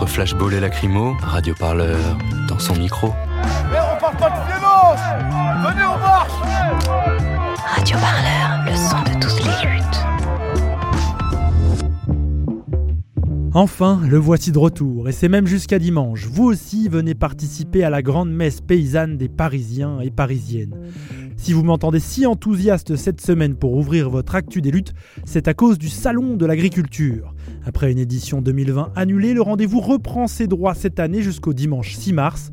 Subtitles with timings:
[0.00, 1.98] Entre flashball et lacrymo, Radio Parleur
[2.46, 3.08] dans son micro.
[3.68, 5.00] Mais on parle pas de violence
[5.64, 6.30] Venez, on marche
[7.74, 9.98] Radio Parleur, le son de toutes les luttes.
[13.54, 16.26] Enfin, le voici de retour, et c'est même jusqu'à dimanche.
[16.26, 20.76] Vous aussi venez participer à la grande messe paysanne des Parisiens et Parisiennes.
[21.36, 24.92] Si vous m'entendez si enthousiaste cette semaine pour ouvrir votre actu des luttes,
[25.24, 27.34] c'est à cause du Salon de l'agriculture.
[27.66, 32.12] Après une édition 2020 annulée, le rendez-vous reprend ses droits cette année jusqu'au dimanche 6
[32.12, 32.52] mars.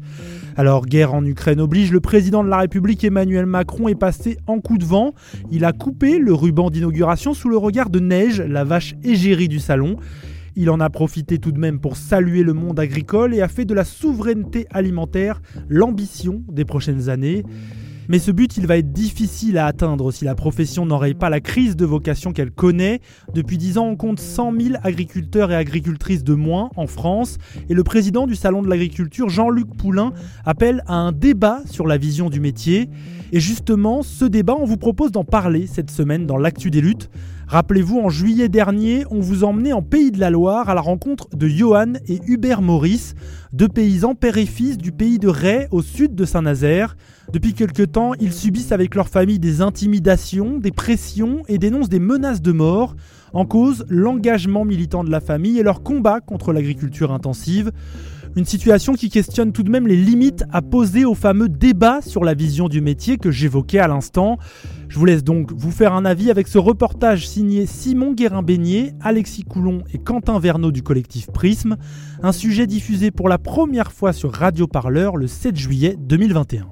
[0.57, 4.59] Alors, guerre en Ukraine oblige, le président de la République Emmanuel Macron est passé en
[4.59, 5.13] coup de vent.
[5.51, 9.59] Il a coupé le ruban d'inauguration sous le regard de Neige, la vache égérie du
[9.59, 9.97] salon.
[10.55, 13.65] Il en a profité tout de même pour saluer le monde agricole et a fait
[13.65, 17.43] de la souveraineté alimentaire l'ambition des prochaines années.
[18.09, 21.39] Mais ce but, il va être difficile à atteindre si la profession n'aurait pas la
[21.39, 22.99] crise de vocation qu'elle connaît.
[23.33, 27.37] Depuis 10 ans, on compte 100 000 agriculteurs et agricultrices de moins en France.
[27.69, 30.13] Et le président du Salon de l'agriculture, Jean-Luc Poulain,
[30.45, 32.89] appelle à un débat sur la vision du métier.
[33.31, 37.09] Et justement, ce débat, on vous propose d'en parler cette semaine dans l'actu des luttes.
[37.47, 41.27] Rappelez-vous, en juillet dernier, on vous emmenait en Pays de la Loire à la rencontre
[41.35, 43.13] de Johan et Hubert Maurice,
[43.53, 46.97] deux paysans père et fils du pays de Ray au sud de Saint-Nazaire.
[47.31, 51.99] Depuis quelque temps, ils subissent avec leur famille des intimidations, des pressions et dénoncent des
[51.99, 52.95] menaces de mort.
[53.31, 57.71] En cause, l'engagement militant de la famille et leur combat contre l'agriculture intensive.
[58.35, 62.25] Une situation qui questionne tout de même les limites à poser au fameux débat sur
[62.25, 64.37] la vision du métier que j'évoquais à l'instant.
[64.89, 69.45] Je vous laisse donc vous faire un avis avec ce reportage signé Simon Guérin-Beignet, Alexis
[69.45, 71.77] Coulon et Quentin Verneau du collectif Prisme,
[72.23, 76.67] un sujet diffusé pour la première fois sur Radio Parleur le 7 juillet 2021.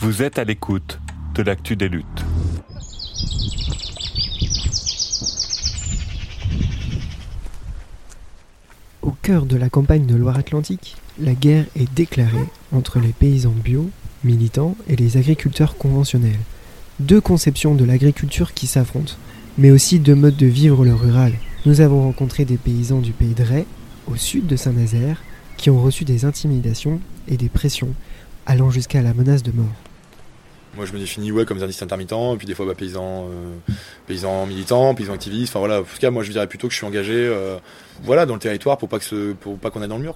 [0.00, 1.00] Vous êtes à l'écoute
[1.34, 2.24] de l'actu des luttes.
[9.08, 13.88] Au cœur de la campagne de Loire-Atlantique, la guerre est déclarée entre les paysans bio,
[14.22, 16.38] militants, et les agriculteurs conventionnels.
[17.00, 19.14] Deux conceptions de l'agriculture qui s'affrontent,
[19.56, 21.32] mais aussi deux modes de vivre le rural.
[21.64, 23.64] Nous avons rencontré des paysans du pays de Ray,
[24.08, 25.22] au sud de Saint-Nazaire,
[25.56, 27.94] qui ont reçu des intimidations et des pressions,
[28.44, 29.87] allant jusqu'à la menace de mort.
[30.78, 33.56] Moi, je me définis ouais, comme zardiste intermittent, et puis des fois bah, paysan, euh,
[34.06, 35.50] paysan militant, paysan activiste.
[35.50, 37.58] Enfin voilà, en tout cas, moi, je dirais plutôt que je suis engagé, euh,
[38.04, 40.14] voilà, dans le territoire pour pas que ce, pour pas qu'on aille dans le mur.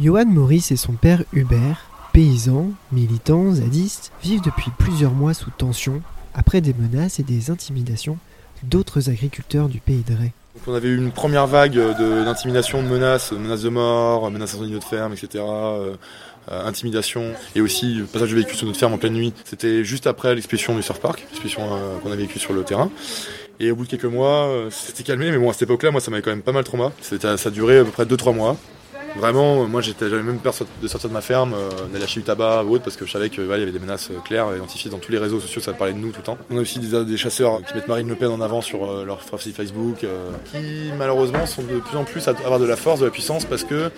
[0.00, 1.84] Johan Maurice et son père Hubert,
[2.14, 6.00] paysans, militants, zadistes, vivent depuis plusieurs mois sous tension
[6.34, 8.16] après des menaces et des intimidations
[8.62, 10.32] d'autres agriculteurs du pays de Ray.
[10.54, 14.52] Donc, on avait eu une première vague de- d'intimidation, de, menaces, menaces de mort, menaces
[14.52, 15.44] d'incendie de notre ferme, etc.
[16.50, 19.32] euh, intimidation et aussi passage de véhicule sur notre ferme en pleine nuit.
[19.44, 22.90] C'était juste après l'expédition du surf park, l'expédition euh, qu'on a vécue sur le terrain.
[23.60, 26.00] Et au bout de quelques mois, euh, c'était calmé, mais bon, à cette époque-là, moi,
[26.00, 26.92] ça m'avait quand même pas mal trauma.
[27.00, 28.56] Ça a duré à peu près 2-3 mois.
[29.16, 32.62] Vraiment, moi, j'avais même peur de sortir de ma ferme, euh, d'aller acheter du tabac
[32.64, 35.10] ou autre, parce que je savais qu'il y avait des menaces claires, identifiées dans tous
[35.10, 36.38] les réseaux sociaux, ça parlait de nous tout le temps.
[36.50, 39.18] On a aussi des, chasseurs qui mettent Marine Le Pen en avant sur euh, leur
[39.18, 40.06] profil Facebook,
[40.52, 43.44] qui malheureusement sont de plus en plus à avoir de la force, de la puissance,
[43.44, 43.90] parce que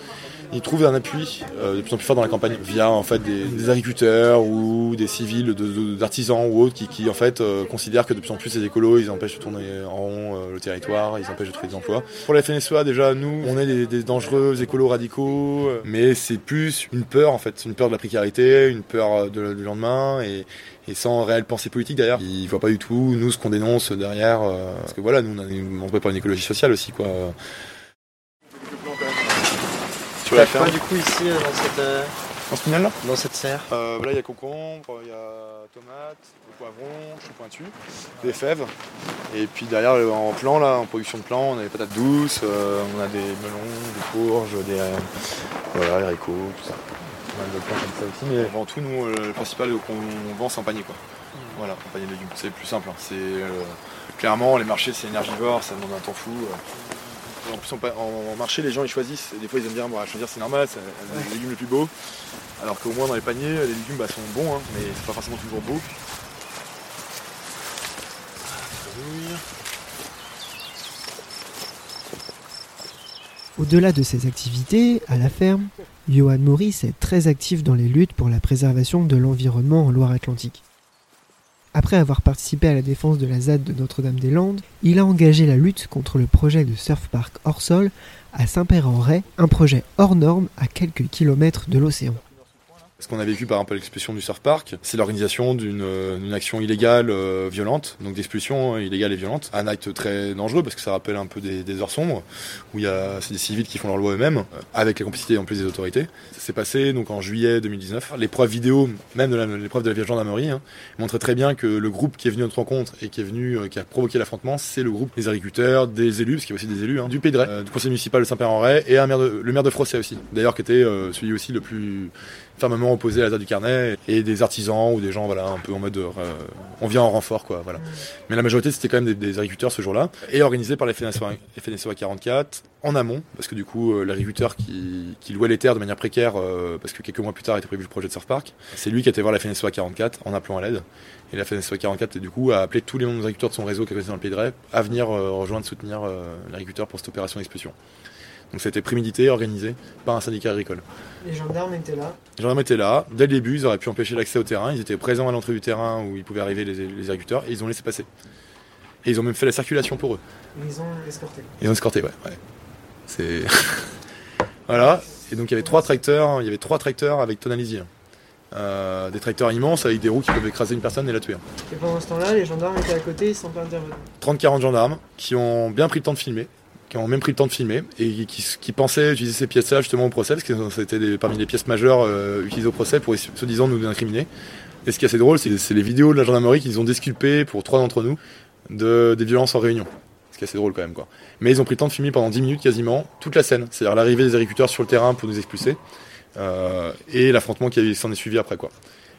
[0.53, 3.03] ils trouvent un appui euh, de plus en plus fort dans la campagne via en
[3.03, 7.15] fait des, des agriculteurs ou des civils, de- de- d'artisans ou autres qui, qui en
[7.15, 9.95] fait euh, considèrent que de plus en plus ces écolos ils empêchent de tourner en
[9.97, 12.03] rond euh, le territoire, ils empêchent de trouver des emplois.
[12.27, 16.39] Pour la FNSEA déjà nous on est des, des dangereux écolos radicaux, euh, mais c'est
[16.39, 19.63] plus une peur en fait, une peur de la précarité, une peur euh, de- du
[19.63, 20.45] lendemain et
[20.89, 22.19] et sans réelle pensée politique derrière.
[22.21, 25.39] Ils voient pas du tout nous ce qu'on dénonce derrière, euh, parce que voilà, nous
[25.39, 27.07] on, a pour une écologie sociale aussi quoi.
[30.31, 30.71] Sur la ferme.
[30.71, 31.85] du coup ici dans cette.
[32.51, 33.61] Dans ce tunnel là Dans cette serre?
[33.73, 36.17] Euh, Là il y a concombre, il y a tomates,
[36.49, 37.65] le poivron, chou pointu,
[38.25, 38.65] des fèves.
[39.35, 42.41] Et puis derrière en plan là, en production de plan, on a des patates douces,
[42.45, 44.91] euh, on a des melons, des courges, des euh,
[45.75, 46.75] voilà, haricots, tout ça.
[47.39, 49.95] On a de plants comme ça aussi, mais avant tout nous euh, le principal qu'on
[50.39, 50.95] vend c'est en panier quoi.
[51.59, 52.29] Voilà, en panier de légumes.
[52.37, 52.89] C'est le plus simple.
[52.89, 52.95] hein.
[52.99, 53.49] C'est euh,
[54.19, 56.31] clairement les marchés c'est énergivore, ça demande un temps fou.
[57.51, 57.55] Euh.
[57.55, 59.31] En plus, en, marché, les gens ils choisissent.
[59.37, 60.81] Et des fois, ils aiment bien bon, choisir, c'est normal, c'est
[61.29, 61.89] les légumes les plus beaux.
[62.63, 65.13] Alors qu'au moins, dans les paniers, les légumes bah, sont bons, hein, mais c'est pas
[65.13, 65.81] forcément toujours beau.
[73.59, 75.69] Au-delà de ses activités à la ferme,
[76.09, 80.63] Johan Maurice est très actif dans les luttes pour la préservation de l'environnement en Loire-Atlantique.
[81.73, 85.57] Après avoir participé à la défense de la ZAD de Notre-Dame-des-Landes, il a engagé la
[85.57, 87.93] lutte contre le projet de surf park hors sol
[88.33, 92.15] à Saint-Père-en-Retz, un projet hors norme à quelques kilomètres de l'océan.
[93.01, 96.19] Ce qu'on a vécu par exemple à l'expulsion du surf park, c'est l'organisation d'une euh,
[96.19, 99.51] d'une action illégale euh, violente, donc d'expulsion euh, illégale et violente.
[99.55, 102.23] Un acte très dangereux parce que ça rappelle un peu des, des heures sombres,
[102.75, 105.05] où il y a c'est des civils qui font leur loi eux-mêmes, euh, avec la
[105.05, 106.07] complicité en plus des autorités.
[106.33, 108.15] Ça s'est passé donc en juillet 2019.
[108.19, 110.61] L'épreuve vidéo, même de l'épreuve de la gendarmerie, hein,
[110.99, 113.25] montrait très bien que le groupe qui est venu à notre rencontre et qui est
[113.25, 116.55] venu, euh, qui a provoqué l'affrontement, c'est le groupe des agriculteurs, des élus, parce qu'il
[116.55, 118.27] y a aussi des élus, hein, du Pays de Retz, euh, du conseil municipal de
[118.27, 120.83] Saint-Père-en-Retz et le maire de Frosset aussi, d'ailleurs qui était
[121.13, 122.11] celui aussi le plus
[122.61, 125.59] fermement opposé à la ZAD du Carnet et des artisans ou des gens voilà un
[125.59, 126.11] peu en mode euh,
[126.81, 127.81] on vient en renfort quoi voilà.
[128.29, 131.33] Mais la majorité c'était quand même des, agriculteurs ce jour-là et organisé par les FNSOA,
[131.59, 135.81] FNSOA 44 en amont parce que du coup euh, l'agriculteur qui, louait les terres de
[135.81, 138.27] manière précaire euh, parce que quelques mois plus tard était prévu le projet de surf
[138.27, 140.83] park c'est lui qui a été voir la FNSOA 44 en appelant à l'aide.
[141.33, 143.85] Et la FNSOA 44 du coup a appelé tous les membres agriculteurs de son réseau
[143.85, 146.99] qui connaissait dans le Pays de Retz à venir euh, rejoindre soutenir euh, l'agriculteur pour
[146.99, 147.73] cette opération d'expulsion
[148.53, 149.75] donc c'était prémédité organisé
[150.05, 150.83] par un syndicat agricole
[151.27, 152.15] Les gendarmes étaient là.
[152.39, 154.81] les gendarmes étaient là, dès le début, ils auraient pu empêcher l'accès au terrain, ils
[154.81, 157.63] étaient présents à l'entrée du terrain où ils pouvaient arriver les, les agriculteurs, et ils
[157.63, 158.05] ont laissé passer.
[159.07, 160.19] Et ils ont même fait la circulation pour eux.
[160.67, 161.43] Ils ont escorté.
[161.63, 162.11] Ils ont escorté, ouais.
[162.27, 162.37] ouais.
[163.07, 163.41] C'est.
[164.69, 165.01] voilà.
[165.33, 167.83] Et donc il y avait trois tracteurs, il y avait trois tracteurs avec tonalisier.
[168.53, 171.37] Euh, des tracteurs immenses avec des roues qui peuvent écraser une personne et la tuer.
[171.73, 173.95] Et pendant ce temps-là, les gendarmes étaient à côté, ils sont pas intervenus.
[174.21, 176.49] 30-40 gendarmes qui ont bien pris le temps de filmer,
[176.91, 180.07] qui ont même pris le temps de filmer et qui, pensaient utiliser ces pièces-là justement
[180.07, 183.45] au procès, parce que c'était parmi les pièces majeures euh, utilisées au procès pour se
[183.47, 184.27] disant nous incriminer.
[184.87, 186.85] Et ce qui est assez drôle, c'est c'est les vidéos de la gendarmerie qu'ils ont
[186.85, 188.19] disculpées pour trois d'entre nous
[188.71, 189.87] de, des violences en réunion.
[190.33, 191.07] Ce qui est assez drôle quand même quoi.
[191.41, 193.67] Mais ils ont pris le temps de filmer pendant 10 minutes quasiment toute la scène,
[193.71, 195.77] c'est-à-dire l'arrivée des agriculteurs sur le terrain pour nous expulser
[196.37, 198.71] euh, et l'affrontement qui s'en est suivi après quoi.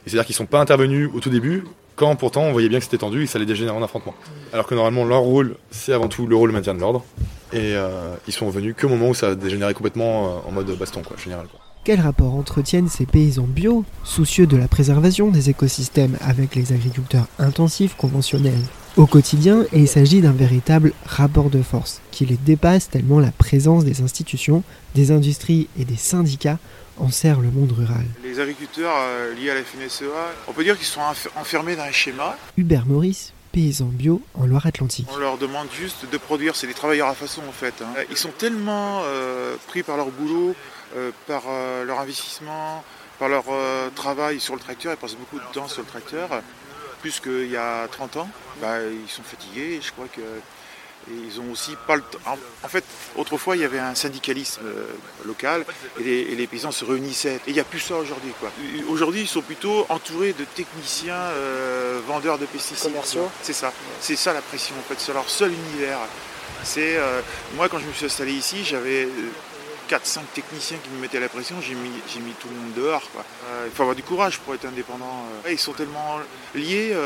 [0.06, 1.64] C'est-à-dire qu'ils sont pas intervenus au tout début,
[1.96, 4.14] quand pourtant on voyait bien que c'était tendu et ça allait dégénérer en affrontement.
[4.52, 7.04] Alors que normalement leur rôle, c'est avant tout le rôle de maintien de l'ordre.
[7.52, 10.70] Et euh, ils sont venus qu'au moment où ça a dégénéré complètement euh, en mode
[10.78, 11.46] baston, quoi, général.
[11.84, 17.26] Quel rapport entretiennent ces paysans bio, soucieux de la préservation des écosystèmes, avec les agriculteurs
[17.38, 18.62] intensifs conventionnels?
[18.96, 23.84] Au quotidien, il s'agit d'un véritable rapport de force qui les dépasse tellement la présence
[23.84, 24.62] des institutions,
[24.94, 26.58] des industries et des syndicats
[26.98, 28.04] enserre le monde rural.
[28.22, 30.06] Les agriculteurs euh, liés à la FNSEA,
[30.48, 32.36] on peut dire qu'ils sont enf- enfermés dans un schéma.
[32.56, 35.08] Hubert Maurice, paysan bio en Loire-Atlantique.
[35.12, 37.74] On leur demande juste de produire, c'est des travailleurs à façon en fait.
[37.82, 37.88] hein.
[38.10, 40.54] Ils sont tellement euh, pris par leur boulot,
[40.96, 42.84] euh, par euh, leur investissement,
[43.18, 43.44] par leur
[43.94, 46.28] travail sur le tracteur, ils passent beaucoup de temps sur le tracteur,
[47.02, 48.28] plus qu'il y a 30 ans.
[48.60, 50.20] Bah, ils sont fatigués, je crois que
[51.10, 52.18] et ils ont aussi pas le temps.
[52.62, 52.84] En, fait,
[53.16, 54.86] autrefois, il y avait un syndicalisme euh,
[55.24, 55.64] local
[56.00, 57.36] et les, et les paysans se réunissaient.
[57.46, 58.32] Et il n'y a plus ça aujourd'hui.
[58.38, 58.50] quoi.
[58.88, 62.90] Aujourd'hui, ils sont plutôt entourés de techniciens euh, vendeurs de pesticides.
[62.90, 63.28] Commerciaux.
[63.42, 63.72] C'est ça.
[64.00, 64.98] C'est ça la pression, en fait.
[64.98, 65.98] C'est leur seul univers.
[66.62, 67.20] C'est euh,
[67.56, 69.08] Moi, quand je me suis installé ici, j'avais.
[69.90, 73.02] 4-5 techniciens qui me mettaient la pression, j'ai mis, j'ai mis tout le monde dehors.
[73.12, 73.24] quoi.
[73.50, 75.26] Euh, il faut avoir du courage pour être indépendant.
[75.50, 76.18] ils sont tellement
[76.54, 76.96] liés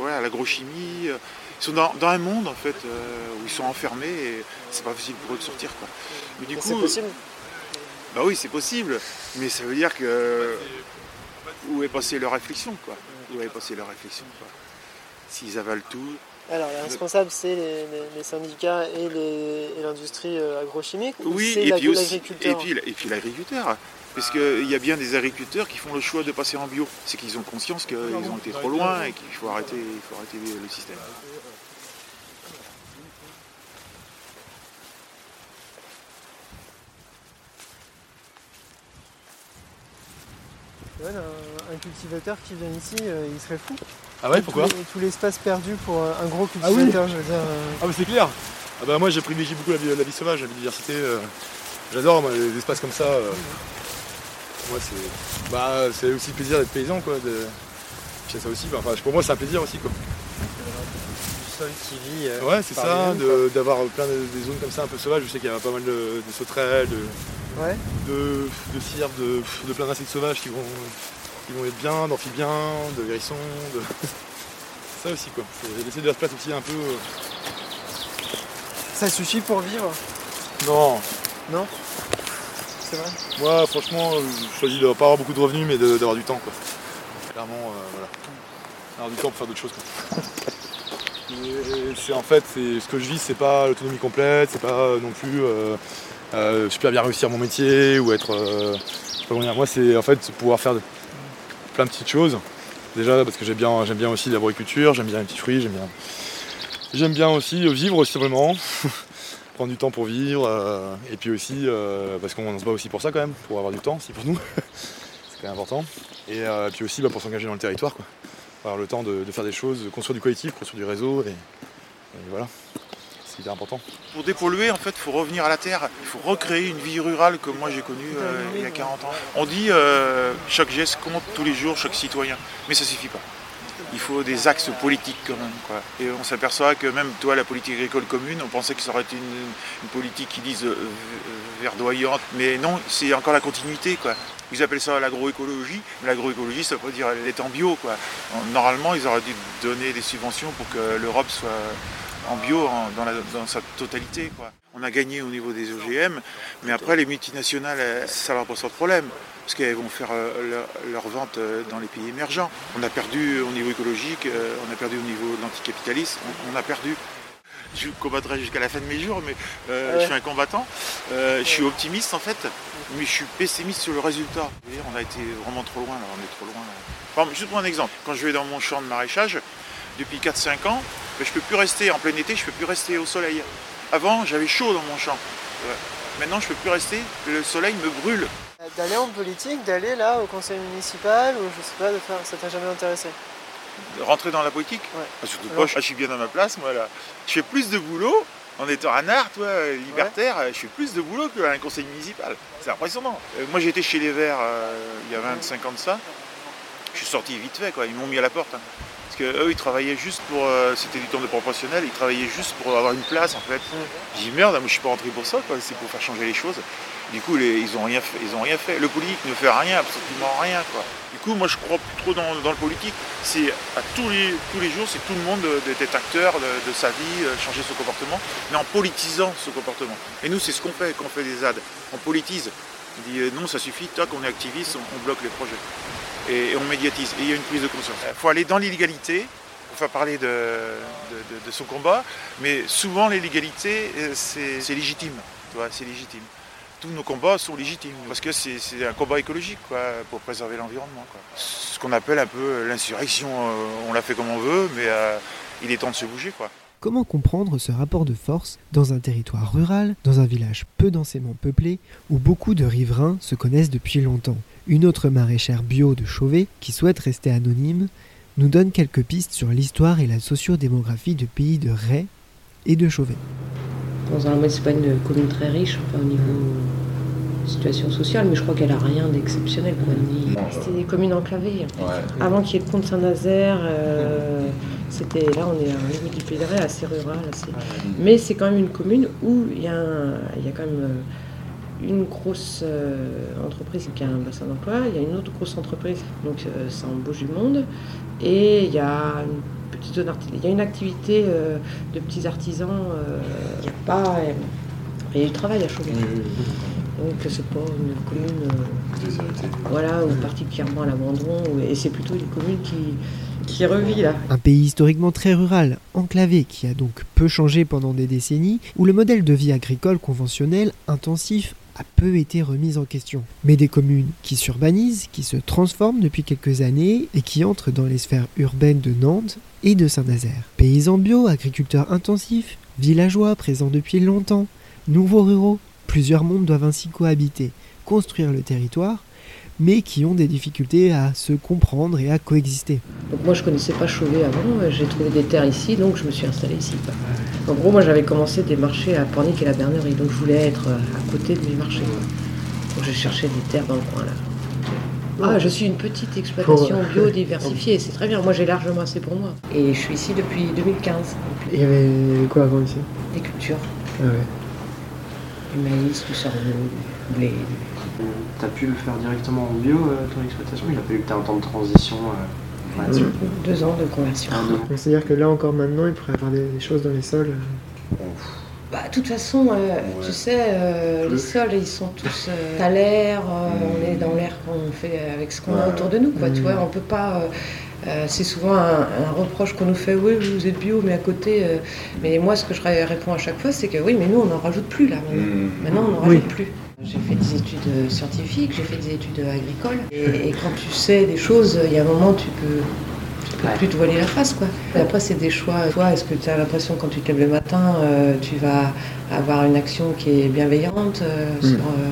[0.00, 1.10] ouais, à l'agrochimie.
[1.60, 4.84] Ils sont dans, dans un monde en fait euh, où ils sont enfermés et c'est
[4.84, 5.70] pas facile pour eux de sortir.
[5.78, 5.88] Quoi.
[6.40, 7.08] Mais du coup, C'est possible
[8.14, 9.00] Bah oui, c'est possible,
[9.36, 10.56] mais ça veut dire que
[11.70, 12.94] où est passée leur réflexion quoi?
[13.34, 14.46] Où est passée leur réflexion quoi?
[15.28, 16.14] S'ils avalent tout.
[16.48, 19.08] Alors, les responsables, c'est les, les- les syndicats et
[19.82, 23.76] l'industrie euh, agrochimique ou Oui, et puis aussi, et puis, et puis l'agriculteur.
[24.16, 26.88] Parce qu'il y a bien des agriculteurs qui font le choix de passer en bio.
[27.04, 30.16] C'est qu'ils ont conscience qu'ils ont été trop loin et qu'il faut arrêter, il faut
[30.16, 30.96] arrêter le système.
[41.00, 43.74] Ouais, un, un cultivateur qui vient ici, euh, il serait fou.
[44.22, 47.16] Ah ouais, pourquoi Tout, tout l'espace perdu pour euh, un gros Ah oui cultivateur, je
[47.16, 47.34] veux dire.
[47.34, 48.28] euh, Ah mais c'est clair
[48.80, 50.94] ah bah Moi j'ai privilégié beaucoup la vie, la vie sauvage, la biodiversité.
[51.92, 53.04] J'adore moi, les espaces comme ça.
[54.70, 57.14] Moi, c'est bah, c'est aussi le plaisir d'être paysan, quoi.
[57.24, 57.46] De...
[58.28, 59.90] Puis ça aussi, enfin, pour moi, c'est un plaisir aussi, quoi.
[59.90, 62.28] Du sol qui vit.
[62.28, 63.14] euh, Ouais, c'est ça,
[63.54, 65.22] d'avoir plein de des zones comme ça un peu sauvages.
[65.26, 66.98] Je sais qu'il y a pas mal de, de sauterelles, de,
[67.62, 67.74] Ouais.
[68.06, 68.80] de, de
[69.18, 70.62] de, de plein d'insectes sauvages qui vont,
[71.46, 72.48] qui vont être bien, d'amphibiens,
[72.98, 73.34] de hérissons.
[73.74, 73.80] De...
[75.02, 75.44] ça aussi, quoi.
[75.62, 76.72] C'est laisser de la place aussi un peu.
[76.72, 76.96] euh,
[78.94, 79.90] Ça suffit pour vivre?
[80.66, 80.98] Non,
[81.50, 81.66] Non?
[82.88, 86.22] C'est vrai moi, franchement, je choisis de pas avoir beaucoup de revenus, mais d'avoir du
[86.22, 86.52] temps, quoi.
[87.32, 88.08] Clairement, euh, voilà.
[88.96, 89.72] Avoir du temps pour faire d'autres choses,
[91.96, 95.10] c'est en fait, ce que je vis, c'est pas l'autonomie complète, c'est pas euh, non
[95.10, 98.32] plus euh, super bien réussir mon métier ou être.
[98.32, 99.54] je sais pas dire.
[99.54, 100.74] Moi, c'est en fait pouvoir faire
[101.74, 102.38] plein de petites choses.
[102.94, 105.88] Déjà parce que j'aime bien, bien aussi l'arboriculture, j'aime bien les petits fruits, j'aime bien.
[106.94, 108.56] J'aime bien aussi vivre simplement,
[109.56, 112.88] prendre du temps pour vivre, euh, et puis aussi euh, parce qu'on se bat aussi
[112.88, 114.38] pour ça quand même, pour avoir du temps aussi pour nous,
[114.72, 115.84] c'est quand même important.
[116.28, 118.04] Et euh, puis aussi bah, pour s'engager dans le territoire, quoi.
[118.64, 121.34] avoir le temps de, faire des choses, de construire du collectif, construire du réseau, et,
[122.30, 122.46] voilà,
[123.26, 123.80] c'est hyper important.
[124.14, 125.88] Pour dépolluer, en fait, il faut revenir à la terre.
[126.02, 128.14] Il faut recréer une vie rurale comme moi j'ai connue
[128.54, 129.10] il y a 40 ans.
[129.34, 129.68] On dit
[130.48, 132.38] chaque geste compte tous les jours, chaque citoyen.
[132.68, 133.20] Mais ça suffit pas.
[133.92, 135.50] Il faut des axes politiques quand même.
[135.66, 135.82] Quoi.
[136.00, 139.02] Et on s'aperçoit que même toi, la politique agricole commune, on pensait que ça aurait
[139.02, 140.74] été une, politique qui dise euh,
[141.60, 142.20] verdoyante.
[142.34, 143.96] Mais non, c'est encore la continuité.
[143.96, 144.14] Quoi.
[144.52, 145.80] Ils appellent ça l'agroécologie.
[146.02, 147.76] Mais l'agroécologie, ça veut pas dire elle est en bio.
[147.76, 147.96] Quoi.
[148.52, 151.50] Normalement, ils auraient dû donner des subventions pour que l'Europe soit
[152.28, 152.68] en bio
[153.32, 154.30] dans, sa totalité.
[154.36, 154.52] Quoi.
[154.74, 156.20] On a gagné au niveau des OGM,
[156.64, 159.08] mais après les multinationales, ça leur pose pas de problème,
[159.46, 162.50] parce qu'elles vont faire euh, leur, leur vente euh, dans les pays émergents.
[162.76, 166.18] On a perdu au niveau écologique, euh, on a perdu au niveau de l'anticapitalisme,
[166.50, 166.96] on, on a perdu.
[167.76, 169.36] Je combattrai jusqu'à la fin de mes jours, mais
[169.70, 170.00] euh, Ouais.
[170.00, 170.66] je suis un combattant.
[171.12, 172.36] Euh, je suis optimiste en fait,
[172.96, 174.50] mais je suis pessimiste sur le résultat.
[174.68, 176.64] Dire, on a été vraiment trop loin, là, on est trop loin.
[177.24, 177.30] là.
[177.32, 179.38] Juste pour un exemple, quand je vais dans mon champ de maraîchage,
[180.00, 180.82] depuis 4-5 ans,
[181.18, 183.42] ben, je peux plus rester en plein été, je peux plus rester au soleil.
[183.92, 185.16] Avant, j'avais chaud dans mon champ.
[185.66, 185.74] Ouais.
[186.18, 186.98] Maintenant, je peux plus rester,
[187.28, 188.26] le soleil me brûle.
[188.76, 192.16] D'aller en politique, d'aller là au conseil municipal ou je sais pas, de faire.
[192.24, 193.08] Ça t'a jamais intéressé?
[194.00, 194.80] Rentrer dans la politique?
[194.96, 196.88] Ah, Surtout pas, je suis bien dans ma place, moi là.
[197.26, 198.24] Je fais plus de boulot
[198.58, 199.46] en étant un art, toi,
[199.86, 202.34] libertaire, je fais plus de boulot qu'un conseil municipal.
[202.62, 203.18] C'est impressionnant.
[203.38, 204.72] Euh, moi, j'étais chez les Verts euh,
[205.08, 205.98] il y a 25 ans de ça.
[206.94, 207.84] Je suis sorti vite fait, quoi.
[207.86, 208.54] Ils m'ont mis à la porte.
[208.54, 208.60] hein.
[209.08, 210.44] Parce que eux, ils travaillaient juste pour.
[210.46, 213.60] euh, C'était du temps de proportionnel, ils travaillaient juste pour avoir une place, en fait.
[214.16, 215.56] J'ai dit merde, moi, je suis pas rentré pour ça, quoi.
[215.60, 216.56] C'est pour faire changer les choses.
[217.12, 218.18] Du coup, ils ont rien fait.
[218.22, 218.78] Ils ont rien fait.
[218.78, 220.82] Le politique ne fait rien, absolument rien, quoi.
[221.12, 222.92] Du coup, moi, je crois plus trop dans, le politique.
[223.22, 226.72] C'est à tous les, tous les jours, c'est tout le monde de- d'être acteur de,
[226.72, 228.20] sa vie, euh, changer son comportement,
[228.50, 229.96] mais en politisant ce comportement.
[230.24, 231.56] Et nous, c'est ce qu'on fait quand on fait des ZAD.
[231.92, 232.50] On politise.
[232.98, 235.52] On dit euh, non, ça suffit, toc, on est activiste, on, bloque les projets.
[236.28, 237.12] Et, on médiatise.
[237.20, 237.96] Et il y a une prise de conscience.
[238.08, 239.26] Il faut aller dans l'illégalité
[239.76, 242.02] faire parler de, de- de- de son combat,
[242.40, 245.12] mais souvent, l'illégalité, euh, c'est légitime.
[245.70, 246.22] C'est légitime
[246.80, 249.78] tous nos combats sont légitimes parce que c'est un combat écologique quoi,
[250.10, 251.04] pour préserver l'environnement.
[251.36, 255.18] Ce qu'on appelle un peu l'insurrection, euh, on l'a fait comme on veut, mais euh,
[255.62, 256.32] il est temps de se bouger.
[256.36, 256.50] quoi.
[256.80, 261.34] Comment comprendre ce rapport de force dans un territoire rural, dans un village peu densément
[261.40, 261.78] peuplé,
[262.10, 264.36] où beaucoup de riverains se connaissent depuis longtemps?
[264.66, 267.88] Une autre maraîchère bio de Chauvet, qui souhaite rester anonyme,
[268.36, 272.06] nous donne quelques pistes sur l'histoire et la sociodémographie du pays de Ray
[272.66, 273.14] et de Chauvet.
[274.12, 276.22] Dans un c'est pas une commune très riche, enfin, au niveau
[277.46, 279.74] situation sociale, mais je crois qu'elle a rien d'exceptionnel
[280.50, 281.66] C'était des communes enclavées.
[282.20, 284.46] Avant qu'il y ait le pont de Saint-Nazaire, euh,
[284.90, 287.46] c'était là on est au niveau du Pays de assez rural, assez-
[288.00, 290.64] mais c'est quand même une commune où il y a, un- il y a quand
[290.64, 293.06] même euh, une grosse euh,
[293.46, 296.68] entreprise qui a un bassin d'emploi, il y a une autre grosse entreprise, donc euh,
[296.68, 297.64] ça embauche du monde,
[298.22, 299.40] et il y a une
[300.32, 301.58] il y a une activité euh,
[301.94, 303.20] de petits artisans, euh,
[303.58, 304.20] il n'y a pas,
[305.14, 305.92] il y a du travail à Chauvet.
[305.92, 312.26] Donc c'est pas une commune euh, voilà, ou particulièrement à l'abandon, et c'est plutôt une
[312.26, 312.94] commune qui,
[313.46, 314.14] qui revit là.
[314.30, 318.86] Un pays historiquement très rural, enclavé, qui a donc peu changé pendant des décennies, où
[318.86, 323.22] le modèle de vie agricole conventionnel, intensif, a peu été remis en question.
[323.44, 327.84] Mais des communes qui s'urbanisent, qui se transforment depuis quelques années et qui entrent dans
[327.84, 330.44] les sphères urbaines de Nantes et de Saint-Nazaire.
[330.56, 334.46] Paysans bio, agriculteurs intensifs, villageois présents depuis longtemps,
[334.88, 337.50] nouveaux ruraux, plusieurs mondes doivent ainsi cohabiter,
[337.84, 339.02] construire le territoire,
[339.58, 342.80] mais qui ont des difficultés à se comprendre et à coexister.
[343.10, 346.04] Donc moi je connaissais pas Chauvet avant, euh, j'ai trouvé des terres ici, donc je
[346.04, 346.74] me suis installée ici.
[347.48, 350.46] En gros moi j'avais commencé des marchés à Pornic et la Bernerie, donc je voulais
[350.46, 351.80] être euh, à côté de mes marchés.
[351.80, 354.12] Donc j'ai cherché des terres dans le coin là.
[355.22, 358.20] Ah, je suis une petite exploitation bio diversifiée, c'est très bien.
[358.20, 359.34] Moi, j'ai largement assez pour moi.
[359.54, 361.16] Et je suis ici depuis 2015.
[361.52, 362.76] Il y avait quoi avant ici?
[363.14, 363.56] Des cultures.
[363.98, 364.10] Ah ouais.
[365.54, 366.36] Du maïs, du sorgho,
[367.10, 367.32] du blé.
[368.40, 370.66] T'as pu le faire directement en bio, euh, ton exploitation?
[370.70, 373.04] Il a fallu que tu un temps de transition euh, là-dessus
[373.44, 374.32] Deux ans de conversion.
[374.76, 377.30] C'est-à-dire que là encore maintenant, il pourrait y avoir des, des choses dans les sols.
[377.94, 378.04] euh,
[378.70, 382.68] Bah, de toute façon, euh, tu sais, euh, les sols, ils sont tous euh, à
[382.68, 383.48] l'air, euh,
[383.80, 386.40] on est dans l'air qu'on fait avec ce qu'on a autour de nous, quoi, tu
[386.40, 386.44] Mm.
[386.44, 387.16] vois, on peut pas...
[387.22, 387.26] euh,
[387.86, 390.98] euh, c'est souvent un, un reproche qu'on nous fait, oui, vous êtes bio, mais à
[390.98, 391.44] côté...
[391.44, 391.56] euh,
[392.02, 394.20] mais moi, ce que je ré- réponds à chaque fois, c'est que oui, mais nous,
[394.20, 395.48] on n'en rajoute plus, là, maintenant.
[395.62, 396.16] Maintenant, on n'en Oui.
[396.16, 396.46] rajoute plus.
[396.84, 401.06] J'ai fait des études scientifiques, j'ai fait des études agricoles, et, et quand tu sais
[401.06, 402.62] des choses, il y a un moment, tu peux...
[403.28, 404.46] Tu peux plus te voiler la face, quoi.
[404.76, 405.54] Et après, c'est des choix.
[405.72, 408.72] Toi, est-ce que tu as l'impression, quand tu te lèves le matin, euh, tu vas
[409.10, 411.46] avoir une action qui est bienveillante euh, Mm.
[411.46, 411.90] sur euh,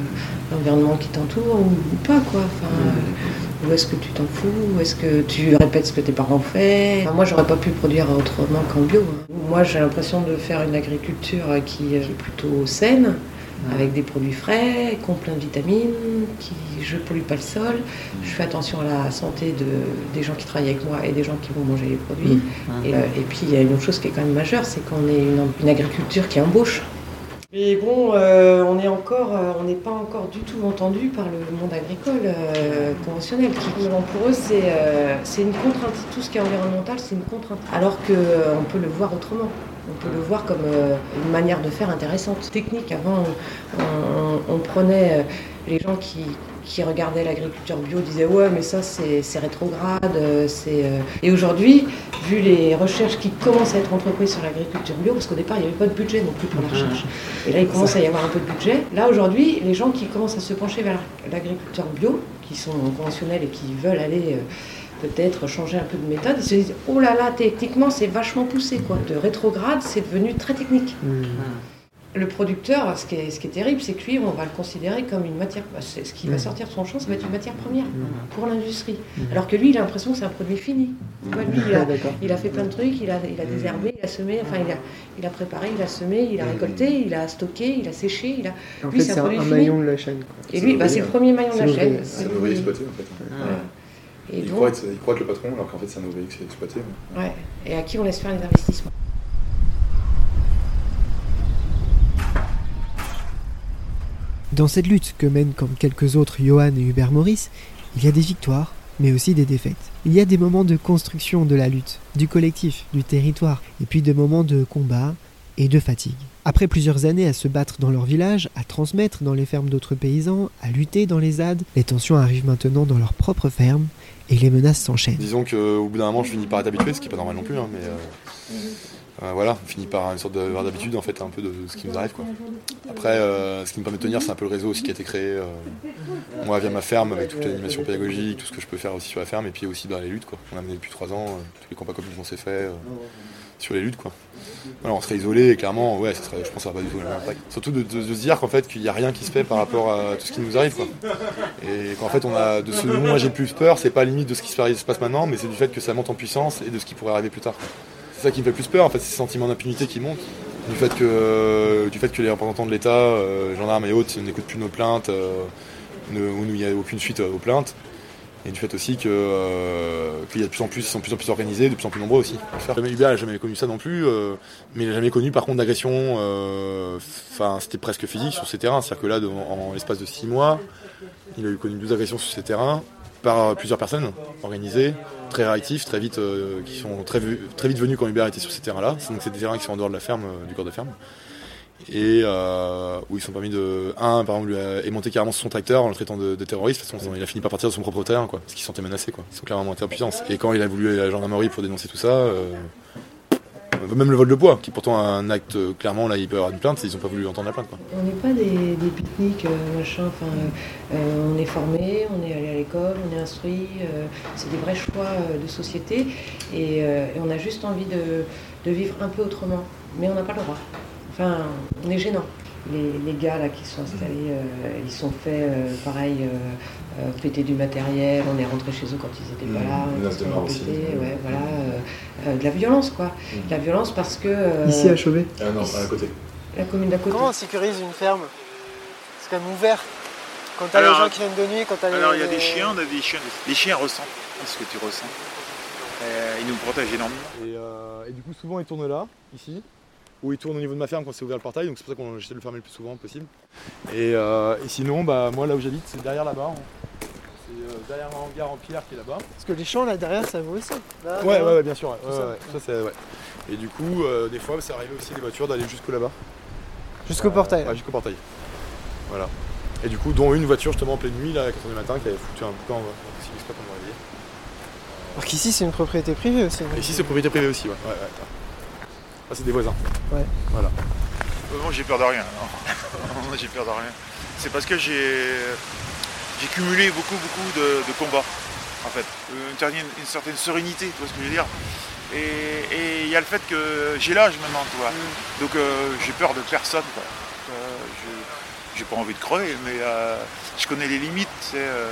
[0.52, 2.40] l'environnement qui t'entoure ou, ou pas, quoi?
[2.40, 4.46] Enfin, euh, Ou est-ce que tu t'en fous?
[4.76, 7.00] Ou est-ce que tu répètes ce que tes parents ont fait?
[7.02, 9.00] Enfin, Moi, j'aurais pas pu produire autrement qu'en bio.
[9.02, 9.34] hein.
[9.50, 13.14] Moi, j'ai l'impression de faire une agriculture qui, euh, qui est plutôt saine,
[13.72, 17.76] avec des produits frais, qui ont plein de vitamines, qui je pollue pas le sol,
[18.22, 19.64] je fais attention à la santé de,
[20.14, 22.36] des gens qui travaillent avec moi et des gens qui vont manger les produits.
[22.36, 22.86] Mmh.
[22.86, 24.64] Et, euh, et puis il y a une autre chose qui est quand même majeure,
[24.64, 26.82] c'est qu'on est une, une agriculture qui embauche.
[27.56, 31.26] Et bon, euh, on est encore, euh, on n'est pas encore du tout entendu par
[31.26, 33.52] le monde agricole euh, conventionnel.
[33.52, 35.94] Qui, bon, pour eux, c'est euh, c'est une contrainte.
[36.12, 37.60] Tout ce qui est environnemental, c'est une contrainte.
[37.72, 39.48] Alors que euh, on peut le voir autrement.
[39.90, 42.50] On peut le voir comme euh, une manière de faire intéressante.
[42.50, 43.24] Technique, avant,
[43.78, 45.22] on, on- on prenait euh,
[45.68, 46.24] les gens qui,
[46.64, 50.84] qui regardaient l'agriculture bio disaient ouais mais ça c'est rétrograde euh, c'est
[51.22, 51.86] et aujourd'hui
[52.28, 55.60] vu les recherches qui commencent à être entreprises sur l'agriculture bio parce qu'au départ il
[55.62, 57.04] n'y avait pas de budget non plus pour la recherche.
[57.46, 58.82] Et là il commence à y avoir un peu de budget.
[58.94, 60.98] Là aujourd'hui les gens qui commencent à se pencher vers
[61.30, 64.36] l'agriculture bio qui sont conventionnels et qui veulent aller euh,
[65.08, 68.44] peut-être changer un peu de méthode, ils se disent oh là là, techniquement c'est vachement
[68.44, 68.98] poussé quoi.
[69.08, 70.94] De rétrograde, c'est devenu très technique.
[72.16, 74.50] Le producteur, ce qui est, ce qui est terrible, c'est que lui, on va le
[74.56, 75.64] considérer comme une matière.
[75.74, 76.38] bah, Ce qui va Mm.
[76.38, 77.86] sortir de son champ, ça va être une matière première
[78.36, 78.98] pour l'industrie.
[79.18, 79.22] Mm.
[79.32, 80.90] Alors que lui, il a l'impression que c'est un produit fini.
[81.24, 82.12] Lui, il a, D'accord.
[82.22, 84.58] il a fait plein de trucs, il a, il a désherbé, il a semé, enfin,
[84.64, 84.76] il a,
[85.18, 88.36] il a préparé, il a semé, il a récolté, il a stocké, il a séché.
[88.38, 88.54] Il a...
[88.86, 90.18] En lui, fait, c'est un, maillon de la chaîne.
[90.18, 90.36] quoi.
[90.56, 91.74] Et lui, bah, c'est le premier maillon de la chaîne.
[91.94, 91.98] l'ouvrier.
[92.04, 93.08] C'est un ouvrier exploité en fait.
[93.28, 93.56] Voilà.
[94.32, 94.84] Et il, donc- croit être,
[95.20, 96.80] le patron alors qu'en fait c'est un ouvrier qui s'est exploité.
[97.16, 97.32] Ouais.
[97.66, 98.90] Et à qui on laisse faire les investissements.
[104.52, 107.50] Dans cette lutte que mènent comme quelques autres Johan et Hubert Maurice,
[107.96, 109.74] il y a des victoires, mais aussi des défaites.
[110.06, 113.86] Il y a des moments de construction de la lutte, du collectif, du territoire, et
[113.86, 115.14] puis des moments de combat
[115.58, 116.14] et de fatigue.
[116.44, 119.94] Après plusieurs années à se battre dans leur village, à transmettre dans les fermes d'autres
[119.94, 123.86] paysans, à lutter dans les ZAD, les tensions arrivent maintenant dans leur propre ferme
[124.30, 125.16] et les menaces s'enchaînent.
[125.16, 127.36] Disons qu'au bout d'un moment je finis par être habitué, ce qui est pas normal
[127.36, 127.80] non plus, hein, mais
[129.22, 131.86] euh, voilà, on finit par une sorte d'habitude en fait un peu de ce qui
[131.86, 132.12] nous arrive.
[132.90, 134.90] Après, euh, ce qui me permet de tenir, c'est un peu le réseau aussi qui
[134.90, 135.22] a été créé.
[135.22, 135.44] euh,
[136.44, 139.08] moi via ma ferme avec toute l'animation pédagogique, tout ce que je peux faire aussi
[139.08, 140.38] sur la ferme, et puis aussi dans les luttes quoi.
[140.52, 141.26] On a mené depuis trois ans,
[141.60, 142.68] tous les combats communs qu'on s'est fait
[143.60, 144.12] sur les luttes quoi.
[144.82, 146.98] On serait isolé et clairement, ouais, ça je pense que pas du tout.
[147.50, 149.92] Surtout de, se dire qu'en fait qu'il n'y a rien qui se fait par rapport
[149.92, 150.86] à tout ce qui nous arrive quoi.
[151.62, 154.28] Et qu'en fait on a de ce dont moi j'ai plus peur, c'est pas limite
[154.28, 156.10] de ce qui se passe- se passe maintenant, mais c'est du fait que ça monte
[156.10, 157.54] en puissance et de ce qui pourrait arriver plus tard.
[158.24, 160.16] Ça qui me fait plus peur en fait, c'est ce sentiment d'impunité qui monte.
[160.70, 164.46] Du fait que, du fait que les représentants de l'État, euh, gendarmes et autres, n'écoutent
[164.46, 165.42] plus nos plaintes, euh,
[166.10, 167.74] où il n'y a aucune suite euh, aux plaintes.
[168.46, 171.12] Et du fait aussi que, euh, qu'il y de plus en plus, sont de plus
[171.12, 172.36] en plus organisés, de plus en plus nombreux aussi.
[172.74, 174.36] Jamais Hubert n'a jamais connu ça non plus, euh,
[174.74, 175.90] mais il n'a jamais connu par contre d'agression.
[175.92, 176.98] euh,
[177.32, 178.80] Enfin, c'était presque physique sur ces terrains.
[178.80, 180.60] C'est-à-dire que là, de- en, l'espace de 6 mois,
[181.36, 182.82] il a eu connu 12 agressions sur ces terrains
[183.24, 184.12] par plusieurs personnes
[184.44, 184.94] organisées,
[185.30, 187.20] très réactifs, très vite, euh, qui sont très,
[187.56, 188.96] très vite venus quand Hubert était sur ces terrains-là.
[189.10, 190.70] Donc c'est des terrains qui sont en dehors de la ferme, euh, du corps de
[190.70, 190.90] ferme.
[191.88, 193.92] Et euh, où ils sont permis de.
[193.98, 196.86] Un, par exemple, a monté carrément sur son tracteur en le traitant de, de terroriste.
[196.86, 198.38] De toute façon, il a fini par partir de son propre terrain, quoi.
[198.38, 199.24] Parce qu'il se sentait menacé, quoi.
[199.32, 200.22] Ils sont clairement montés en puissance.
[200.30, 202.26] Et quand il a voulu aller à la gendarmerie pour dénoncer tout ça,
[203.94, 206.36] même le vol de bois, qui est pourtant un acte, euh, clairement, là, il peut
[206.36, 207.78] y avoir une plainte, ils n'ont pas voulu entendre la plainte, quoi.
[207.98, 210.04] On n'est pas des, pique-niques, euh, machin.
[210.06, 213.68] Enfin, euh, euh, on est formé, on est allé à l'école, on est instruit.
[213.80, 216.06] euh, c'est des vrais choix euh, de société.
[216.52, 219.64] Et, euh, on a juste envie de vivre un peu autrement.
[219.98, 220.56] Mais on n'a pas le droit.
[221.10, 221.38] Enfin,
[221.86, 222.24] on est gênant.
[222.72, 226.28] Les, les gars là qui sont installés, euh, ils sont fait euh, pareil, euh,
[227.00, 228.24] euh, péter du matériel.
[228.34, 230.08] On est rentré chez eux quand ils n'étaient pas Mmh, là.
[230.08, 230.60] de sont mort aussi.
[230.60, 231.78] pétés, ouais, voilà, euh,
[232.28, 233.10] euh, de la violence quoi.
[233.46, 234.28] De la violence parce que.
[234.28, 236.08] euh, Ici à Chauvet Ah non, à côté.
[236.56, 237.10] La commune d'à côté.
[237.10, 238.22] Comment on sécurise une ferme?
[239.20, 239.82] C'est quand même ouvert.
[240.58, 241.96] Quand t'as les gens qui viennent de nuit, quand t'as les.
[241.96, 243.18] Alors il y a des chiens, on a des chiens.
[243.46, 244.06] Les chiens ressentent
[244.46, 245.04] ce que tu ressens.
[246.02, 247.20] Euh, ils nous protègent énormément.
[247.44, 249.62] Et, euh, et du coup, souvent, ils tournent là, ici,
[250.24, 251.84] ou ils tournent au niveau de ma ferme quand c'est ouvert le portail, donc c'est
[251.84, 253.26] pour ça qu'on j'essaie de le fermer le plus souvent possible.
[253.92, 256.52] Et, euh, et sinon, bah, moi, là où j'habite, c'est derrière là-bas.
[256.56, 256.60] hein.
[257.46, 259.18] C'est euh, derrière un hangar en pierre qui est là-bas.
[259.18, 260.70] Parce que les champs là derrière, ça vaut aussi.
[261.04, 261.90] Là, Ouais, ouais, ouais, bien sûr.
[261.90, 261.96] ouais.
[262.10, 262.36] ça.
[262.52, 263.52] ça, c'est.
[263.52, 266.10] Et du coup, euh, des fois, ça arrivait aussi des voitures d'aller jusqu'au là-bas.
[267.06, 267.66] Jusqu'au portail.
[267.66, 268.14] Ouais, jusqu'au portail.
[269.10, 269.28] Voilà.
[269.84, 271.98] Et du coup, dont une voiture justement en pleine nuit, là, à 4h du matin,
[272.02, 272.80] qui avait foutu un boucan
[273.34, 273.94] exprès pour me réveiller.
[275.12, 276.64] Alors qu'ici, c'est une propriété privée aussi.
[276.78, 278.08] Ici, c'est propriété privée aussi, ouais, ouais, ouais.
[279.30, 279.74] Ah, c'est des voisins.
[280.12, 280.24] Ouais.
[280.50, 280.68] Voilà.
[281.52, 282.24] Euh, Moi j'ai peur de rien.
[283.28, 283.90] Moi, j'ai peur de rien.
[284.38, 285.38] C'est parce que j'ai
[286.40, 288.24] j'ai cumulé beaucoup beaucoup de, de combats
[288.84, 289.04] en fait.
[289.32, 291.46] Euh, Une, certaine- une certaine sérénité, tu vois ce que je veux dire?
[292.12, 294.90] Et et il y a le fait que j'ai l'âge maintenant, tu vois.
[295.40, 296.82] Donc euh, j'ai peur de personne.
[296.94, 297.02] Quoi.
[297.50, 297.54] Euh,
[298.02, 300.18] je- j'ai pas envie de crever, mais euh,
[300.58, 301.28] je connais les limites.
[301.40, 301.90] c'est, euh,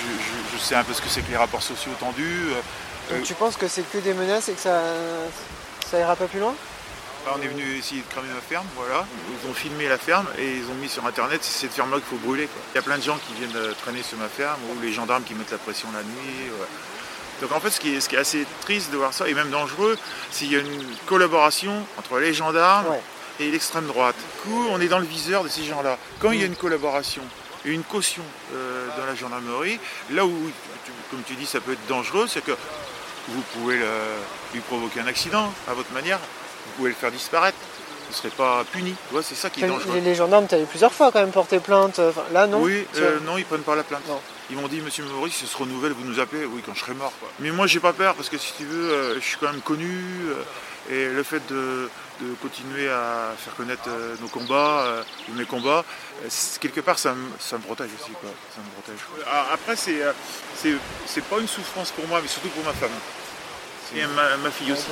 [0.00, 2.48] je, je- je sais un peu ce que c'est que les rapports sociaux tendus.
[2.52, 4.80] euh, Donc tu penses que c'est que des menaces et que ça,
[5.92, 6.54] ça ira pas plus loin
[7.26, 9.06] Là, on est venu essayer de cramer ma ferme, voilà.
[9.30, 12.06] Ils ont filmé la ferme et ils ont mis sur internet c'est cette ferme-là qu'il
[12.18, 12.46] faut brûler.
[12.46, 12.60] quoi.
[12.72, 14.92] Il y a plein de gens qui viennent euh, traîner sur ma ferme ou les
[14.92, 16.50] gendarmes qui mettent la pression la nuit.
[16.50, 16.66] ouais.
[17.40, 19.34] Donc en fait, ce qui, est, ce qui est assez triste de voir ça, et
[19.34, 19.96] même dangereux,
[20.32, 22.86] c'est qu'il y a une collaboration entre les gendarmes
[23.38, 24.16] et l'extrême droite.
[24.16, 25.98] Du coup, on est dans le viseur de ces gens-là.
[26.18, 27.22] Quand il y a une collaboration
[27.64, 28.24] et une caution
[28.54, 29.78] euh, dans la gendarmerie,
[30.10, 30.50] là où,
[31.10, 32.56] comme tu dis, ça peut être dangereux, c'est que
[33.28, 33.86] vous pouvez le-
[34.54, 37.56] lui provoquer un accident à votre manière, vous pouvez le faire disparaître,
[38.06, 38.94] vous ne serez pas puni.
[39.10, 39.98] Tu c'est ça qui est les, dangereux.
[40.02, 41.98] les gendarmes, t'avais plusieurs fois quand même porté plainte.
[41.98, 44.02] enfin, là, non Oui, Tu euh, non, ils prennent pas la plainte.
[44.52, 46.92] Ils m'ont dit, monsieur Maurice, ce se renouvelle, vous nous appelez, oui, quand je serai
[46.92, 47.12] mort.
[47.18, 47.30] quoi.
[47.40, 49.62] Mais moi, j'ai pas peur, parce que si tu veux, euh, je suis quand même
[49.62, 49.88] connu,
[50.28, 50.42] euh,
[50.90, 51.88] et le fait de,
[52.20, 55.86] de continuer à faire connaître euh, nos combats, euh, ou mes combats,
[56.22, 56.28] euh,
[56.60, 58.10] quelque part, ça me, ça me protège aussi.
[58.20, 58.28] Quoi.
[58.54, 59.00] Ça me protège.
[59.06, 59.24] quoi.
[59.26, 60.12] Ah, Après, c'est euh,
[60.54, 60.74] c'est
[61.06, 62.90] c'est pas une souffrance pour moi, mais surtout pour ma femme.
[63.96, 64.84] Et ma, ma fille aussi.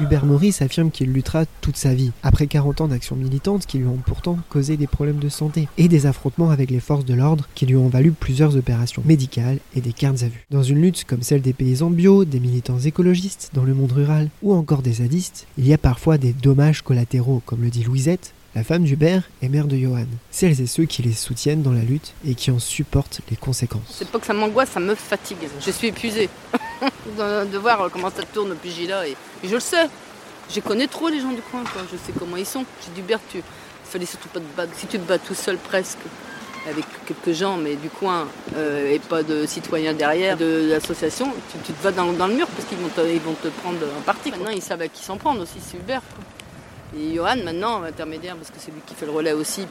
[0.00, 3.86] Hubert Maurice affirme qu'il luttera toute sa vie, après 40 ans d'action militante qui lui
[3.86, 7.48] ont pourtant causé des problèmes de santé et des affrontements avec les forces de l'ordre
[7.54, 10.46] qui lui ont valu plusieurs opérations médicales et des gardes à vue.
[10.50, 14.30] Dans une lutte comme celle des paysans bio, des militants écologistes dans le monde rural
[14.42, 18.32] ou encore des zadistes, il y a parfois des dommages collatéraux, comme le dit Louisette,
[18.54, 20.06] la femme d'Hubert et mère de Johan.
[20.30, 23.82] Celles et ceux qui les soutiennent dans la lutte et qui en supportent les conséquences.
[23.88, 25.48] C'est pas que ça m'angoisse, ça me fatigue.
[25.60, 26.28] Je suis épuisée
[27.18, 29.06] de, voir comment ça tourne depuis Gila.
[29.06, 29.12] Et,
[29.44, 29.86] et je le sais.
[30.52, 32.64] Je connais trop les gens du coin, je sais comment ils sont.
[32.84, 33.40] J'ai dit, Bert, tu
[33.90, 34.72] fallait surtout pas te battre.
[34.76, 35.98] Si tu te bats tout seul presque,
[36.68, 41.32] avec quelques gens, mais du coin, euh, et pas de citoyens derrière, de l'association,
[41.64, 44.30] tu, te bats dans, le mur parce qu'ils vont, te, prendre en partie.
[44.30, 46.02] Maintenant, ils savent à qui s'en prendre aussi, c'est Hubert.
[46.96, 49.66] Et Johan, maintenant, intermédiaire, parce que c'est lui qui fait le relais aussi.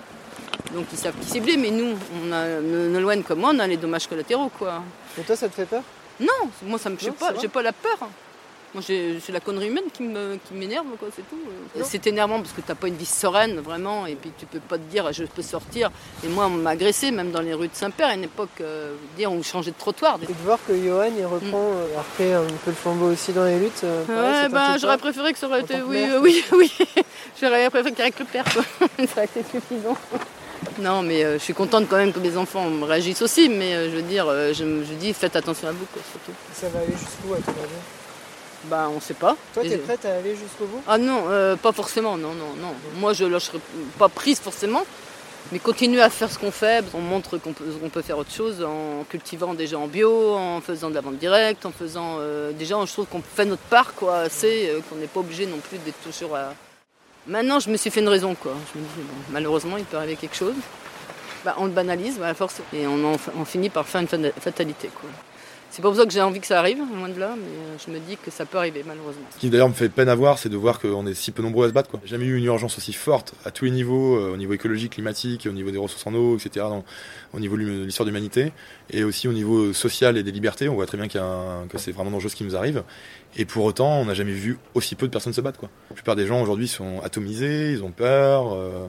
[0.73, 3.77] Donc ils savent qui cibler, mais nous, on a, Nolwenn comme moi, on a les
[3.77, 4.83] dommages collatéraux, quoi.
[5.19, 5.83] Et toi, ça te fait peur?
[6.19, 7.97] Non, moi ça me fait pas, j'ai pas la peur.
[8.75, 11.39] Moi j'ai- c'est la connerie humaine qui me- qui m'énerve, quoi, c'est tout.
[11.83, 14.77] C'est énervant parce que t'as pas une vie sereine, vraiment, et puis tu peux pas
[14.77, 15.89] te dire je peux sortir.
[16.23, 18.93] Et moi on m'a agressé, même dans les rues de Saint-Père, à une époque, euh,
[19.17, 20.19] dire on changeait de trottoir.
[20.21, 23.11] Et de voir que Johan, il reprend, euh, il a repris un peu le flambeau
[23.11, 23.81] aussi dans les luttes.
[23.83, 25.81] euh, Ouais, ben pas j'aurais préféré que ça aurait été.
[25.81, 26.71] Oui, mère, euh, oui, oui.
[27.41, 28.63] j'aurais préféré qu'il y ait que le père, quoi.
[29.07, 29.97] ça aurait été suffisant.
[30.77, 33.73] Non, mais euh, je suis contente quand même que mes enfants me réagissent aussi, mais
[33.73, 36.37] euh, je veux dire, euh, je, me- je dis faites attention à vous, quoi, surtout.
[36.53, 37.98] Ça va aller jusqu'où à ton avis?
[38.65, 39.37] Bah, on sait pas.
[39.53, 40.81] Toi, t'es prête à aller jusqu'au bout?
[40.87, 42.73] Ah non, euh, pas forcément, non, non, non.
[42.97, 43.59] Moi, je lâcherai
[43.97, 44.83] pas prise forcément,
[45.53, 46.83] mais continuer à faire ce qu'on fait.
[46.93, 50.95] On montre qu'on peut, faire autre chose en cultivant déjà en bio, en faisant de
[50.95, 52.17] la vente directe, en faisant.
[52.19, 55.45] euh, déjà, je trouve qu'on fait notre part, quoi, assez, euh, qu'on n'est pas obligé
[55.45, 56.53] non plus d'être toujours à.
[57.27, 58.53] Maintenant, je me suis fait une raison, quoi.
[58.73, 60.55] Je me dis, bon, malheureusement, il peut arriver quelque chose.
[61.45, 64.07] Bah, on le banalise, bah, à force, et on, en- on finit par faire une
[64.07, 65.09] fata- fatalité, quoi.
[65.71, 67.77] C'est pas pour ça que j'ai envie que ça arrive, loin de là, mais euh,
[67.85, 69.21] je me dis que ça peut arriver, malheureusement.
[69.29, 71.43] Ce qui d'ailleurs me fait peine à voir, c'est de voir qu'on est si peu
[71.43, 71.91] nombreux à se battre.
[71.91, 71.99] Quoi.
[72.03, 74.93] J'ai jamais eu une urgence aussi forte à tous les niveaux, euh, au niveau écologique,
[74.93, 76.65] climatique, au niveau des ressources en eau, etc.,
[77.33, 78.51] au niveau de l'histoire de l'humanité,
[78.89, 80.69] et aussi au niveau social et des libertés.
[80.69, 82.83] On voit très bien que c'est vraiment dangereux ce qui nous arrive.
[83.37, 85.59] Et pour autant, on n'a jamais vu aussi peu de personnes se battre.
[85.59, 85.69] Quoi.
[85.89, 88.87] La plupart des gens aujourd'hui sont atomisés, ils ont peur, euh,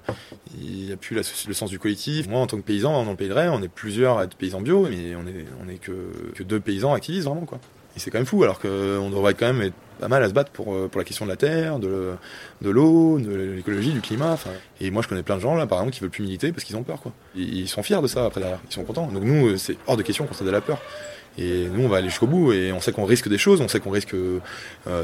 [0.60, 2.28] il n'y a plus le sens du collectif.
[2.28, 4.60] Moi, en tant que paysan, dans le Pays de on est plusieurs à être paysans
[4.60, 7.44] bio, mais on est, on est que, que deux paysans activistes vraiment.
[7.44, 7.60] Quoi.
[7.96, 10.32] Et c'est quand même fou, alors qu'on devrait quand même être pas mal à se
[10.32, 12.14] battre pour, euh, pour la question de la terre, de,
[12.62, 14.38] de l'eau, de l'écologie, du climat.
[14.80, 16.64] Et moi, je connais plein de gens là, par exemple, qui veulent plus militer parce
[16.64, 17.00] qu'ils ont peur.
[17.00, 17.12] Quoi.
[17.34, 19.08] Ils, sont fiers de ça après derrière, ils sont contents.
[19.08, 20.80] Donc nous, euh, c'est hors de question qu'on cède à la peur.
[21.38, 23.68] Et nous, on va aller jusqu'au bout et on sait qu'on risque des choses, on
[23.68, 24.40] sait qu'on risque euh,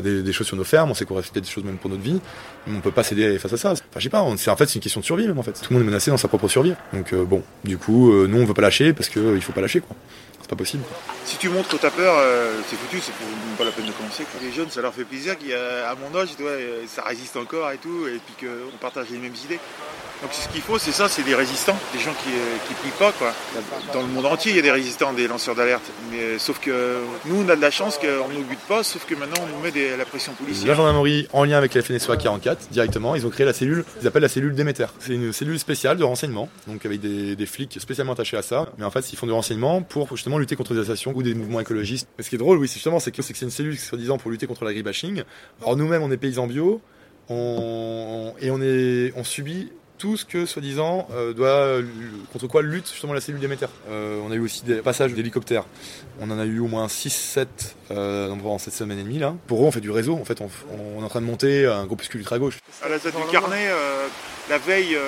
[0.00, 2.20] des, choses sur nos fermes, on sait qu'on risque des choses même pour notre vie.
[2.66, 3.72] Mais on peut pas céder face à ça.
[3.72, 5.52] Enfin, je sais pas, c'est en fait c'est une question de survie même en fait.
[5.52, 6.74] Tout le monde est menacé dans sa propre survie.
[6.92, 9.52] Donc euh, bon, du coup, euh, nous on veut pas lâcher parce que il faut
[9.52, 9.96] pas lâcher quoi.
[10.40, 10.84] C'est pas possible.
[11.24, 13.12] Si tu montres que t'as peur, euh, c'est foutu, c'est
[13.58, 14.24] pas la peine de commencer.
[14.24, 14.40] Quoi.
[14.42, 16.52] Les jeunes, ça leur fait plaisir qu'à mon âge, vois,
[16.86, 19.58] ça résiste encore et tout, et puis qu'on partage les mêmes idées.
[20.22, 22.30] Donc ce qu'il faut, c'est ça, c'est des résistants, des gens qui
[22.66, 23.34] qui plient pas quoi.
[23.92, 25.82] Dans le monde entier, il y a des résistants, des lanceurs d'alerte.
[26.10, 29.04] Mais sauf que nous, on a de la chance qu'on ne nous bute pas, sauf
[29.04, 30.68] que maintenant, on nous met des, la pression policière.
[30.68, 34.06] La gendarmerie, en lien avec la FNSOA 44, directement, ils ont créé la cellule, ils
[34.06, 34.86] appellent la cellule Déméter.
[35.00, 38.68] C'est une cellule spéciale de renseignement, donc avec des, des, flics spécialement attachés à ça.
[38.78, 41.34] Mais en fait, ils font du renseignement pour justement lutter contre des associations ou des
[41.34, 42.08] mouvements écologistes.
[42.18, 44.32] Mais ce qui est drôle, oui, c'est justement, c'est que c'est une cellule soi-disant pour
[44.32, 45.22] lutter contre l'agribashing.
[45.60, 46.80] Alors nous-mêmes, on est paysans bio,
[47.28, 51.80] on, et on est, on subit tout ce que, soi-disant, euh, doit
[52.32, 53.68] contre quoi lutte justement la cellule Déméter.
[53.88, 55.64] Euh, on a eu aussi des passages d'hélicoptères.
[56.20, 57.46] On en a eu au moins 6-7
[57.92, 59.32] euh, pendant cette semaine et demie là.
[59.46, 60.14] Pour eux, on fait du réseau.
[60.14, 60.50] En fait, on,
[60.98, 62.58] on est en train de monter un groupuscule ultra gauche.
[62.82, 63.68] À la tête du carnet,
[64.50, 64.98] la veille,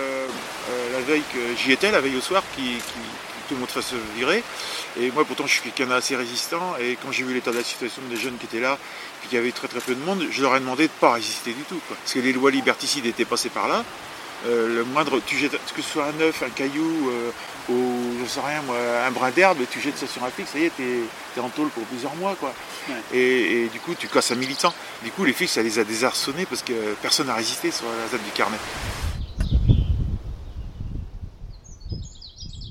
[0.92, 3.92] la veille que j'y étais, la veille au soir, qui, qui, tout le monde fasse
[4.16, 4.42] virer.
[5.00, 6.76] Et moi, pourtant, je suis quelqu'un d'assez résistant.
[6.80, 8.78] Et quand j'ai vu l'état de la situation des jeunes qui étaient là,
[9.20, 11.00] puis qu'il y avait très très peu de monde, je leur ai demandé de ne
[11.00, 11.80] pas résister du tout.
[11.88, 11.96] Quoi.
[11.96, 13.84] Parce que les lois liberticides étaient passées par là.
[14.46, 17.30] Euh, le moindre, tu jettes, que ce soit un œuf, un caillou, euh,
[17.72, 20.60] ou je sais rien moi, un brin d'herbe, tu jettes ça sur un flic, ça
[20.60, 21.00] y est, t'es
[21.36, 22.52] es en tôle pour plusieurs mois quoi.
[22.88, 22.94] Ouais.
[23.12, 24.72] Et, et, du coup, tu casses un militant.
[25.02, 28.08] Du coup, les flics, ça les a désarçonnés parce que personne n'a résisté sur la
[28.08, 28.58] ZAD du carnet.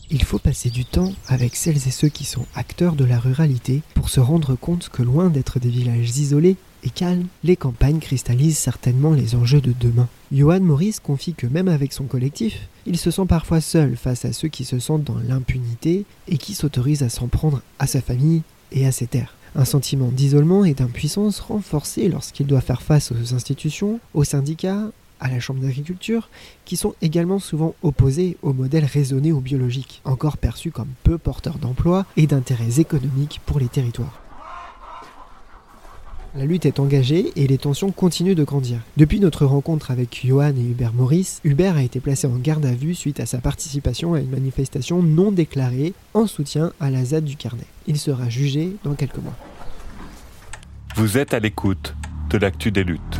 [0.10, 3.82] Il faut passer du temps avec celles et ceux qui sont acteurs de la ruralité
[3.94, 8.58] pour se rendre compte que loin d'être des villages isolés et calmes, les campagnes cristallisent
[8.58, 10.08] certainement les enjeux de demain.
[10.32, 14.32] Johan Maurice confie que même avec son collectif, il se sent parfois seul face à
[14.32, 18.44] ceux qui se sentent dans l'impunité et qui s'autorisent à s'en prendre à sa famille
[18.72, 19.36] et à ses terres.
[19.56, 24.90] Un sentiment d'isolement et d'impuissance renforcé lorsqu'il doit faire face aux institutions, aux syndicats,
[25.20, 26.30] à la Chambre d'agriculture,
[26.66, 31.58] qui sont également souvent opposés au modèle raisonné ou biologique, encore perçu comme peu porteur
[31.58, 34.22] d'emplois et d'intérêts économiques pour les territoires.
[36.36, 38.80] La lutte est engagée et les tensions continuent de grandir.
[38.96, 42.74] Depuis notre rencontre avec Johan et Hubert Maurice, Hubert a été placé en garde à
[42.74, 47.24] vue suite à sa participation à une manifestation non déclarée en soutien à la ZAD
[47.24, 47.66] du Carnet.
[47.88, 49.36] Il sera jugé dans quelques mois.
[50.96, 51.96] Vous êtes à l'écoute
[52.30, 53.20] de l'actu des luttes.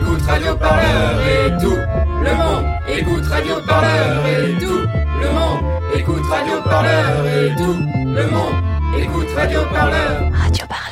[0.00, 1.76] Écoute Radio Parleur et tout.
[2.24, 4.80] Le monde écoute Radio Parleur et tout.
[5.20, 5.60] Le monde
[5.94, 7.76] écoute Radio Parleur et tout.
[8.06, 8.54] Le monde
[8.98, 10.30] écoute Radio Parleur.
[10.32, 10.89] Radio Parleur,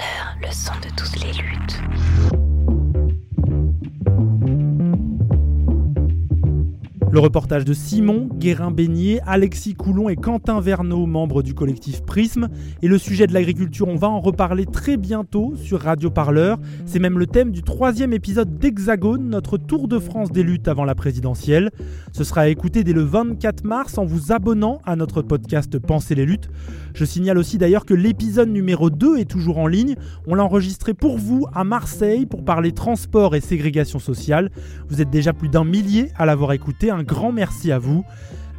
[7.19, 12.47] Le reportage de Simon, Guérin-Beignet, Alexis Coulon et Quentin Verneau, membres du collectif Prisme.
[12.81, 16.61] Et le sujet de l'agriculture, on va en reparler très bientôt sur Radio Parleur.
[16.87, 20.85] C'est même le thème du troisième épisode d'Hexagone, notre tour de France des luttes avant
[20.85, 21.73] la présidentielle.
[22.13, 26.15] Ce sera à écouter dès le 24 mars en vous abonnant à notre podcast Penser
[26.15, 26.49] les luttes.
[26.99, 29.95] Je signale aussi d'ailleurs que l'épisode numéro 2 est toujours en ligne.
[30.27, 34.51] On l'a enregistré pour vous à Marseille pour parler transport et ségrégation sociale.
[34.89, 36.91] Vous êtes déjà plus d'un millier à l'avoir écouté.
[36.91, 38.03] Un grand merci à vous.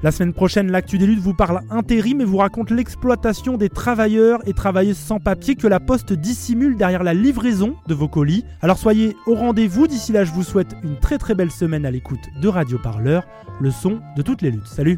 [0.04, 4.40] La semaine prochaine, l'actu des luttes vous parle intérim et vous raconte l'exploitation des travailleurs
[4.48, 8.46] et travailleuses sans papier que la Poste dissimule derrière la livraison de vos colis.
[8.62, 9.88] Alors soyez au rendez-vous.
[9.88, 13.28] D'ici là, je vous souhaite une très très belle semaine à l'écoute de Radio Parleur,
[13.60, 14.66] le son de toutes les luttes.
[14.66, 14.98] Salut